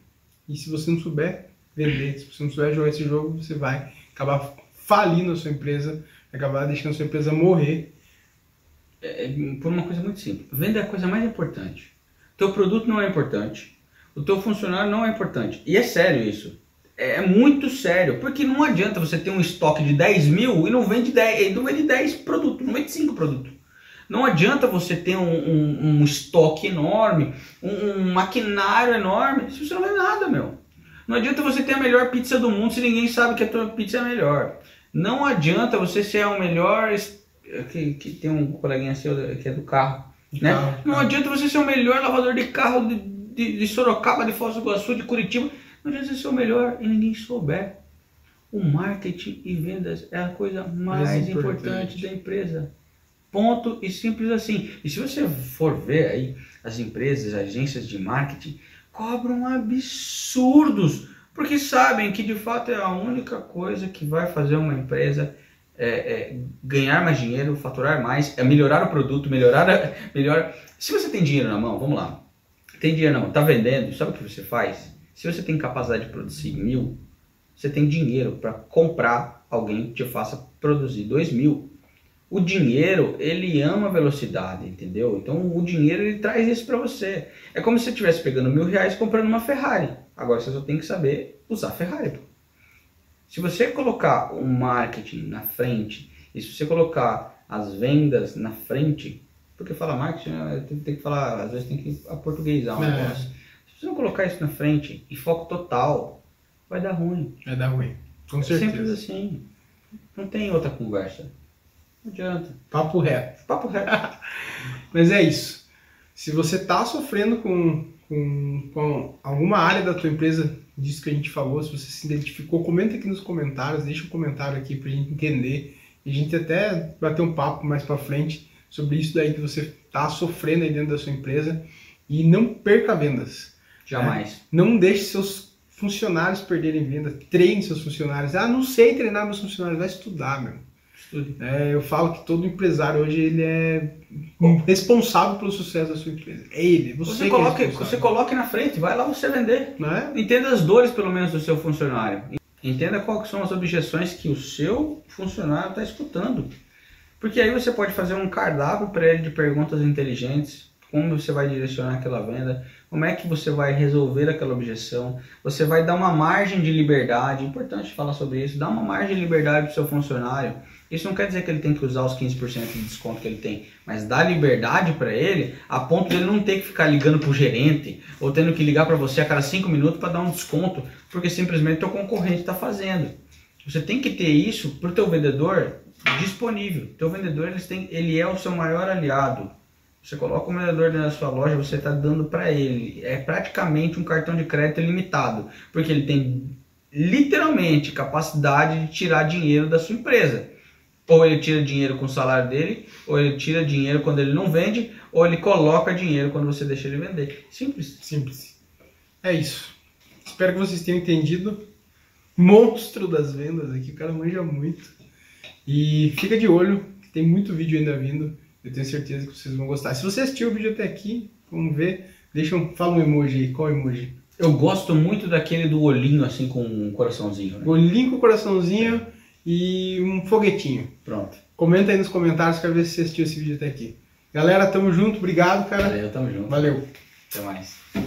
E 0.49 0.57
se 0.57 0.71
você 0.71 0.91
não 0.91 1.01
souber 1.01 1.47
vender, 1.75 2.19
se 2.19 2.27
você 2.33 2.43
não 2.45 2.51
souber 2.51 2.75
jogar 2.75 2.89
esse 2.89 3.05
jogo, 3.05 3.43
você 3.43 3.55
vai 3.55 3.93
acabar 4.15 4.55
falindo 4.73 5.33
a 5.33 5.37
sua 5.37 5.51
empresa, 5.51 6.05
acabar 6.33 6.67
deixando 6.67 6.93
a 6.93 6.95
sua 6.95 7.07
empresa 7.07 7.33
morrer. 7.33 7.93
é, 9.03 9.29
por 9.61 9.73
uma 9.73 9.83
coisa 9.83 10.01
muito 10.03 10.21
simples. 10.21 10.47
Venda 10.53 10.81
é 10.81 10.83
a 10.83 10.87
coisa 10.87 11.07
mais 11.07 11.25
importante. 11.25 11.93
Teu 12.37 12.53
produto 12.53 12.87
não 12.89 13.01
é 13.01 13.09
importante. 13.09 13.77
O 14.15 14.23
teu 14.23 14.41
funcionário 14.41 14.91
não 14.91 15.05
é 15.05 15.11
importante. 15.11 15.63
E 15.67 15.77
é 15.77 15.83
sério 15.83 16.23
isso. 16.23 16.61
É 16.97 17.21
muito 17.21 17.69
sério. 17.69 18.19
Porque 18.21 18.45
não 18.45 18.63
adianta 18.63 18.99
você 19.01 19.19
ter 19.19 19.31
um 19.31 19.41
estoque 19.41 19.83
de 19.85 19.93
10 19.93 20.27
mil 20.27 20.67
e 20.67 20.71
não 20.71 20.83
vende 20.83 21.13
10, 21.13 21.55
não 21.55 21.65
vende 21.65 21.83
10 21.83 22.15
produtos, 22.17 22.67
não 22.67 22.73
vende 22.75 22.91
5 22.91 23.15
produtos. 23.15 23.53
Não 24.09 24.25
adianta 24.25 24.67
você 24.69 24.95
ter 24.97 25.17
um, 25.17 25.23
um- 25.35 25.79
um 26.01 26.05
estoque 26.05 26.69
enorme, 26.69 27.35
um, 27.63 27.91
um 28.01 28.13
maquinário 28.13 28.95
enorme, 28.95 29.51
se 29.51 29.67
você 29.67 29.75
não 29.75 29.83
vende 29.83 29.97
nada, 29.97 30.29
meu. 30.29 30.55
Não 31.09 31.17
adianta 31.17 31.43
você 31.43 31.63
ter 31.63 31.75
a 31.75 31.79
melhor 31.81 32.11
pizza 32.11 32.39
do 32.39 32.51
mundo 32.51 32.73
se 32.73 32.81
ninguém 32.81 33.09
sabe 33.09 33.35
que 33.35 33.45
a 33.45 33.49
tua 33.49 33.67
pizza 33.69 33.99
é 33.99 34.01
a 34.01 34.05
melhor. 34.05 34.57
Não 34.93 35.25
adianta 35.25 35.77
você 35.79 36.03
ser 36.03 36.27
o 36.27 36.39
melhor. 36.39 36.95
Que, 37.71 37.95
que 37.95 38.11
tem 38.11 38.31
um 38.31 38.53
coleguinha 38.53 38.95
seu 38.95 39.15
que 39.37 39.49
é 39.49 39.53
do 39.53 39.63
carro. 39.63 40.05
Né? 40.33 40.53
de 40.83 40.87
não 40.89 40.95
carro. 40.95 41.07
adianta 41.07 41.29
você 41.29 41.49
ser 41.49 41.59
o 41.59 41.65
melhor 41.65 42.01
lavador 42.03 42.35
de 42.35 42.45
carro 42.47 42.89
de, 42.89 42.97
de, 42.97 43.59
de 43.59 43.69
Sorocaba, 43.69 44.25
de 44.25 44.33
Foz 44.33 44.55
do 44.55 44.61
Iguaçu, 44.61 44.95
de 44.97 45.05
Curitiba. 45.05 45.49
Adianta 45.87 46.07
você 46.09 46.15
ser 46.15 46.29
o 46.29 46.33
melhor 46.33 46.79
e 46.81 46.87
ninguém 46.87 47.15
souber. 47.15 47.77
O 48.51 48.63
marketing 48.63 49.43
e 49.45 49.55
vendas 49.55 50.07
é 50.11 50.19
a 50.19 50.29
coisa 50.31 50.65
mais, 50.65 51.09
Mais 51.11 51.29
importante. 51.29 51.61
importante. 51.69 52.03
da 52.03 52.13
empresa. 52.13 52.71
Ponto 53.31 53.79
e 53.83 53.91
simples 53.91 54.31
assim. 54.31 54.71
E 54.83 54.89
se 54.89 54.99
você 54.99 55.29
for 55.29 55.77
ver 55.79 56.09
aí, 56.11 56.37
as 56.65 56.79
empresas, 56.79 57.35
as 57.35 57.41
agências 57.49 57.87
de 57.87 57.99
marketing 57.99 58.59
cobram 58.93 59.47
absurdos, 59.47 61.09
porque 61.35 61.59
sabem 61.59 62.13
que 62.13 62.23
de 62.23 62.35
fato 62.35 62.71
é 62.71 62.77
a 62.77 62.89
única 62.89 63.37
coisa 63.39 63.89
que 63.89 64.05
vai 64.07 64.27
fazer 64.33 64.57
uma 64.57 64.73
empresa 64.73 65.37
é, 65.77 65.89
é, 65.89 66.41
ganhar 66.65 67.05
mais 67.05 67.19
dinheiro, 67.21 67.55
faturar 67.57 68.03
mais, 68.03 68.37
é 68.39 68.43
melhorar 68.43 68.85
o 68.85 68.89
produto, 68.91 69.29
melhorar, 69.29 69.69
a- 69.69 69.93
melhor. 70.15 70.55
Se 70.79 70.93
você 70.93 71.11
tem 71.11 71.23
dinheiro 71.23 71.49
na 71.51 71.59
mão, 71.59 71.79
vamos 71.79 71.97
lá, 71.97 72.23
tem 72.81 72.95
dinheiro 72.95 73.13
na 73.13 73.21
mão, 73.21 73.31
tá 73.31 73.43
vendendo, 73.43 73.93
sabe 73.95 74.13
o 74.13 74.15
que 74.15 74.23
você 74.23 74.43
faz? 74.43 74.96
Se 75.17 75.33
você 75.33 75.43
tem 75.43 75.57
capacidade 75.57 76.05
de 76.05 76.11
produzir 76.13 76.53
mil, 76.53 76.99
você 77.55 77.71
tem 77.71 77.89
dinheiro 77.89 78.33
para 78.33 78.53
comprar 78.53 79.47
alguém 79.49 79.87
que 79.87 80.05
te 80.05 80.05
faça 80.05 80.47
produzir 80.61 81.05
dois 81.05 81.33
mil. 81.33 81.73
O 82.29 82.39
dinheiro, 82.39 83.17
ele 83.19 83.63
ama 83.63 83.89
velocidade, 83.91 84.69
entendeu? 84.69 85.17
Então 85.17 85.57
o 85.57 85.65
dinheiro 85.65 86.03
ele 86.03 86.19
traz 86.19 86.47
isso 86.47 86.67
para 86.67 86.77
você. 86.77 87.29
É 87.55 87.63
como 87.63 87.79
se 87.79 87.85
você 87.85 87.91
estivesse 87.93 88.23
pegando 88.23 88.51
mil 88.51 88.67
reais 88.67 88.93
e 88.93 88.99
comprando 88.99 89.27
uma 89.27 89.41
Ferrari. 89.41 89.89
Agora 90.15 90.39
você 90.39 90.51
só 90.51 90.61
tem 90.61 90.77
que 90.77 90.85
saber 90.85 91.43
usar 91.49 91.69
a 91.69 91.73
Ferrari. 91.73 92.11
pô. 92.11 92.19
Se 93.27 93.41
você 93.41 93.69
colocar 93.69 94.35
o 94.35 94.45
marketing 94.47 95.29
na 95.29 95.41
frente 95.41 96.13
e 96.35 96.43
se 96.43 96.53
você 96.53 96.67
colocar 96.67 97.43
as 97.49 97.73
vendas 97.73 98.37
na 98.37 98.51
frente, 98.51 99.25
porque 99.57 99.73
fala 99.73 99.97
marketing, 99.97 100.31
né, 100.31 100.65
tem, 100.69 100.97
que 100.97 101.01
falar, 101.03 101.41
às 101.45 101.53
vezes 101.53 101.69
tem 101.69 101.79
que 101.79 102.03
aportuguesar 102.07 102.79
o 102.79 102.85
É. 102.85 102.91
negócio. 102.91 103.36
Se 103.77 103.81
você 103.81 103.87
não 103.87 103.95
colocar 103.95 104.25
isso 104.25 104.41
na 104.41 104.49
frente 104.49 105.05
e 105.11 105.15
foco 105.15 105.45
total, 105.47 106.25
vai 106.69 106.81
dar 106.81 106.93
ruim. 106.93 107.37
Vai 107.45 107.57
dar 107.57 107.69
ruim. 107.69 107.95
Com 108.31 108.41
É 108.41 108.43
Simples 108.43 108.61
certeza. 108.71 108.93
assim. 108.95 109.43
Não 110.17 110.27
tem 110.27 110.51
outra 110.51 110.71
conversa. 110.71 111.31
Não 112.03 112.11
adianta. 112.11 112.57
Papo 112.71 112.99
reto. 112.99 113.45
Papo 113.45 113.69
reto. 113.69 114.17
Mas 114.95 115.11
é 115.11 115.21
isso. 115.21 115.67
Se 116.15 116.31
você 116.31 116.57
está 116.57 116.87
sofrendo 116.87 117.39
com, 117.43 117.85
com, 118.09 118.71
com 118.73 119.19
alguma 119.23 119.59
área 119.59 119.83
da 119.83 119.93
tua 119.93 120.09
empresa, 120.09 120.59
disso 120.77 121.03
que 121.03 121.11
a 121.11 121.13
gente 121.13 121.29
falou, 121.29 121.63
se 121.63 121.71
você 121.71 121.91
se 121.91 122.07
identificou, 122.07 122.65
comenta 122.65 122.97
aqui 122.97 123.07
nos 123.07 123.21
comentários, 123.21 123.85
deixa 123.85 124.05
um 124.05 124.09
comentário 124.09 124.57
aqui 124.57 124.75
pra 124.77 124.91
gente 124.91 125.13
entender. 125.13 125.79
E 126.05 126.11
a 126.11 126.15
gente 126.15 126.35
até 126.35 126.95
bater 126.99 127.21
um 127.21 127.35
papo 127.35 127.67
mais 127.67 127.83
pra 127.83 127.99
frente 127.99 128.51
sobre 128.71 128.97
isso 128.97 129.13
daí 129.13 129.35
que 129.35 129.41
você 129.41 129.61
está 129.87 130.09
sofrendo 130.09 130.65
aí 130.65 130.73
dentro 130.73 130.93
da 130.93 130.99
sua 130.99 131.13
empresa. 131.13 131.63
E 132.09 132.25
não 132.25 132.55
perca 132.55 132.95
vendas. 132.95 133.56
Jamais. 133.87 134.43
Não 134.53 134.77
deixe 134.77 135.05
seus 135.05 135.57
funcionários 135.71 136.41
perderem 136.41 136.85
venda. 136.85 137.11
Treine 137.31 137.63
seus 137.63 137.83
funcionários. 137.83 138.35
Ah, 138.35 138.49
não 138.49 138.63
sei 138.63 138.95
treinar 138.95 139.25
meus 139.25 139.39
funcionários. 139.39 139.79
Vai 139.79 139.89
estudar, 139.89 140.43
meu. 140.43 140.55
Estude. 140.99 141.37
É, 141.41 141.73
eu 141.73 141.83
falo 141.83 142.15
que 142.15 142.27
todo 142.27 142.47
empresário 142.47 143.01
hoje 143.03 143.21
ele 143.21 143.43
é 143.43 143.95
responsável 144.67 145.39
pelo 145.39 145.53
sucesso 145.53 145.93
da 145.93 145.97
sua 145.97 146.13
empresa. 146.13 146.47
É 146.51 146.65
ele, 146.65 146.95
você, 146.95 147.13
Você, 147.13 147.27
é 147.27 147.31
coloque, 147.31 147.63
responsável. 147.63 147.87
você 147.87 147.97
coloque 147.99 148.35
na 148.35 148.45
frente, 148.45 148.81
vai 148.81 148.97
lá 148.97 149.05
você 149.05 149.29
vender. 149.29 149.77
É? 149.79 150.19
Entenda 150.21 150.49
as 150.49 150.63
dores, 150.63 150.91
pelo 150.91 151.13
menos, 151.13 151.33
do 151.33 151.41
seu 151.41 151.57
funcionário. 151.57 152.23
Entenda 152.65 152.99
quais 153.01 153.29
são 153.29 153.43
as 153.43 153.53
objeções 153.53 154.15
que 154.15 154.29
o 154.29 154.37
seu 154.37 155.05
funcionário 155.07 155.69
está 155.71 155.83
escutando. 155.83 156.49
Porque 157.21 157.41
aí 157.41 157.51
você 157.51 157.71
pode 157.71 157.93
fazer 157.93 158.15
um 158.15 158.29
cardápio 158.29 158.89
para 158.89 159.07
ele 159.07 159.23
de 159.23 159.31
perguntas 159.31 159.81
inteligentes. 159.83 160.71
Como 160.91 161.17
você 161.19 161.31
vai 161.31 161.49
direcionar 161.49 161.95
aquela 161.95 162.21
venda? 162.21 162.67
Como 162.89 163.05
é 163.05 163.17
que 163.17 163.27
você 163.27 163.51
vai 163.51 163.73
resolver 163.73 164.29
aquela 164.29 164.55
objeção? 164.55 165.19
Você 165.43 165.65
vai 165.65 165.85
dar 165.85 165.97
uma 165.97 166.13
margem 166.13 166.61
de 166.61 166.71
liberdade. 166.71 167.45
Importante 167.45 167.93
falar 167.93 168.13
sobre 168.13 168.45
isso. 168.45 168.59
Dá 168.59 168.69
uma 168.69 168.83
margem 168.83 169.17
de 169.17 169.21
liberdade 169.21 169.67
para 169.67 169.73
o 169.73 169.75
seu 169.75 169.89
funcionário. 169.89 170.55
Isso 170.89 171.09
não 171.09 171.15
quer 171.15 171.27
dizer 171.27 171.45
que 171.45 171.51
ele 171.51 171.59
tem 171.59 171.75
que 171.75 171.85
usar 171.85 172.05
os 172.05 172.15
15% 172.15 172.73
de 172.73 172.83
desconto 172.83 173.21
que 173.21 173.27
ele 173.27 173.39
tem, 173.39 173.67
mas 173.85 174.05
dá 174.05 174.23
liberdade 174.23 174.93
para 174.93 175.13
ele 175.13 175.57
a 175.69 175.81
ponto 175.81 176.11
de 176.11 176.17
ele 176.17 176.27
não 176.27 176.41
ter 176.41 176.61
que 176.61 176.69
ficar 176.69 176.87
ligando 176.87 177.19
para 177.19 177.29
o 177.29 177.35
gerente 177.35 178.01
ou 178.21 178.31
tendo 178.31 178.53
que 178.53 178.63
ligar 178.63 178.87
para 178.87 178.95
você 178.95 179.21
a 179.21 179.25
cada 179.25 179.43
5 179.43 179.69
minutos 179.69 179.99
para 179.99 180.13
dar 180.13 180.21
um 180.21 180.31
desconto, 180.31 180.85
porque 181.11 181.29
simplesmente 181.29 181.81
teu 181.81 181.91
concorrente 181.91 182.41
está 182.41 182.55
fazendo. 182.55 183.11
Você 183.67 183.81
tem 183.81 184.01
que 184.01 184.11
ter 184.11 184.29
isso 184.29 184.77
para 184.77 184.91
o 184.91 184.93
teu 184.93 185.11
vendedor 185.11 185.79
disponível. 186.21 186.87
Teu 186.97 187.11
vendedor 187.11 187.49
eles 187.49 187.67
têm, 187.67 187.89
ele 187.91 188.19
é 188.19 188.27
o 188.27 188.39
seu 188.39 188.53
maior 188.55 188.89
aliado. 188.89 189.51
Você 190.07 190.17
coloca 190.17 190.49
o 190.49 190.55
vendedor 190.55 190.93
dentro 190.93 191.09
da 191.09 191.11
sua 191.11 191.31
loja, 191.31 191.57
você 191.57 191.75
está 191.75 191.91
dando 191.91 192.27
para 192.27 192.53
ele. 192.53 193.01
É 193.03 193.17
praticamente 193.17 193.99
um 193.99 194.05
cartão 194.05 194.37
de 194.37 194.45
crédito 194.45 194.81
ilimitado, 194.81 195.49
porque 195.73 195.91
ele 195.91 196.07
tem 196.07 196.57
literalmente 196.93 197.91
capacidade 197.91 198.87
de 198.87 198.93
tirar 198.93 199.25
dinheiro 199.25 199.69
da 199.69 199.81
sua 199.81 199.97
empresa. 199.97 200.49
Ou 201.09 201.27
ele 201.27 201.41
tira 201.41 201.61
dinheiro 201.61 201.99
com 201.99 202.05
o 202.05 202.09
salário 202.09 202.49
dele, 202.49 202.87
ou 203.05 203.19
ele 203.19 203.37
tira 203.37 203.65
dinheiro 203.65 204.01
quando 204.03 204.21
ele 204.21 204.33
não 204.33 204.49
vende, 204.49 204.93
ou 205.11 205.27
ele 205.27 205.39
coloca 205.39 205.93
dinheiro 205.93 206.31
quando 206.31 206.47
você 206.47 206.65
deixa 206.65 206.87
ele 206.87 206.99
vender. 206.99 207.45
Simples. 207.51 207.99
Simples. 208.01 208.61
É 209.25 209.33
isso. 209.33 209.75
Espero 210.25 210.53
que 210.53 210.61
vocês 210.61 210.85
tenham 210.85 211.01
entendido. 211.01 211.67
Monstro 212.37 213.09
das 213.09 213.35
vendas 213.35 213.73
aqui, 213.73 213.91
o 213.91 213.97
cara 213.97 214.13
manja 214.13 214.41
muito. 214.41 214.89
E 215.67 216.15
fica 216.17 216.39
de 216.39 216.47
olho, 216.47 216.87
tem 217.13 217.27
muito 217.27 217.53
vídeo 217.53 217.77
ainda 217.77 217.99
vindo. 217.99 218.46
Eu 218.67 218.73
tenho 218.73 218.85
certeza 218.85 219.29
que 219.29 219.39
vocês 219.39 219.55
vão 219.55 219.69
gostar. 219.69 219.95
Se 219.95 220.03
você 220.03 220.23
assistiu 220.23 220.51
o 220.51 220.51
vídeo 220.53 220.73
até 220.73 220.83
aqui, 220.83 221.31
vamos 221.51 221.77
ver. 221.77 222.11
Deixa 222.35 222.57
um, 222.57 222.75
fala 222.75 222.97
um 222.97 223.01
emoji 223.01 223.45
aí. 223.45 223.53
Qual 223.53 223.71
emoji? 223.71 224.13
Eu 224.37 224.53
gosto 224.55 224.93
muito 224.93 225.29
daquele 225.29 225.69
do 225.69 225.81
olhinho 225.81 226.25
assim 226.25 226.49
com 226.49 226.65
um 226.65 226.91
coraçãozinho. 226.91 227.61
Né? 227.61 227.65
Olhinho 227.65 228.11
com 228.11 228.19
coraçãozinho 228.19 229.07
e 229.47 230.01
um 230.03 230.27
foguetinho. 230.27 230.89
Pronto. 231.05 231.37
Comenta 231.57 231.93
aí 231.93 231.99
nos 231.99 232.09
comentários, 232.09 232.59
quero 232.59 232.75
ver 232.75 232.85
se 232.85 232.97
você 232.97 233.01
assistiu 233.03 233.25
esse 233.25 233.39
vídeo 233.39 233.55
até 233.55 233.69
aqui. 233.69 233.97
Galera, 234.35 234.67
tamo 234.67 234.93
junto, 234.93 235.19
obrigado, 235.19 235.71
cara. 235.71 235.85
Valeu, 235.85 236.11
tamo 236.11 236.33
junto. 236.33 236.49
Valeu. 236.49 236.89
Até 237.33 237.41
mais. 237.43 237.77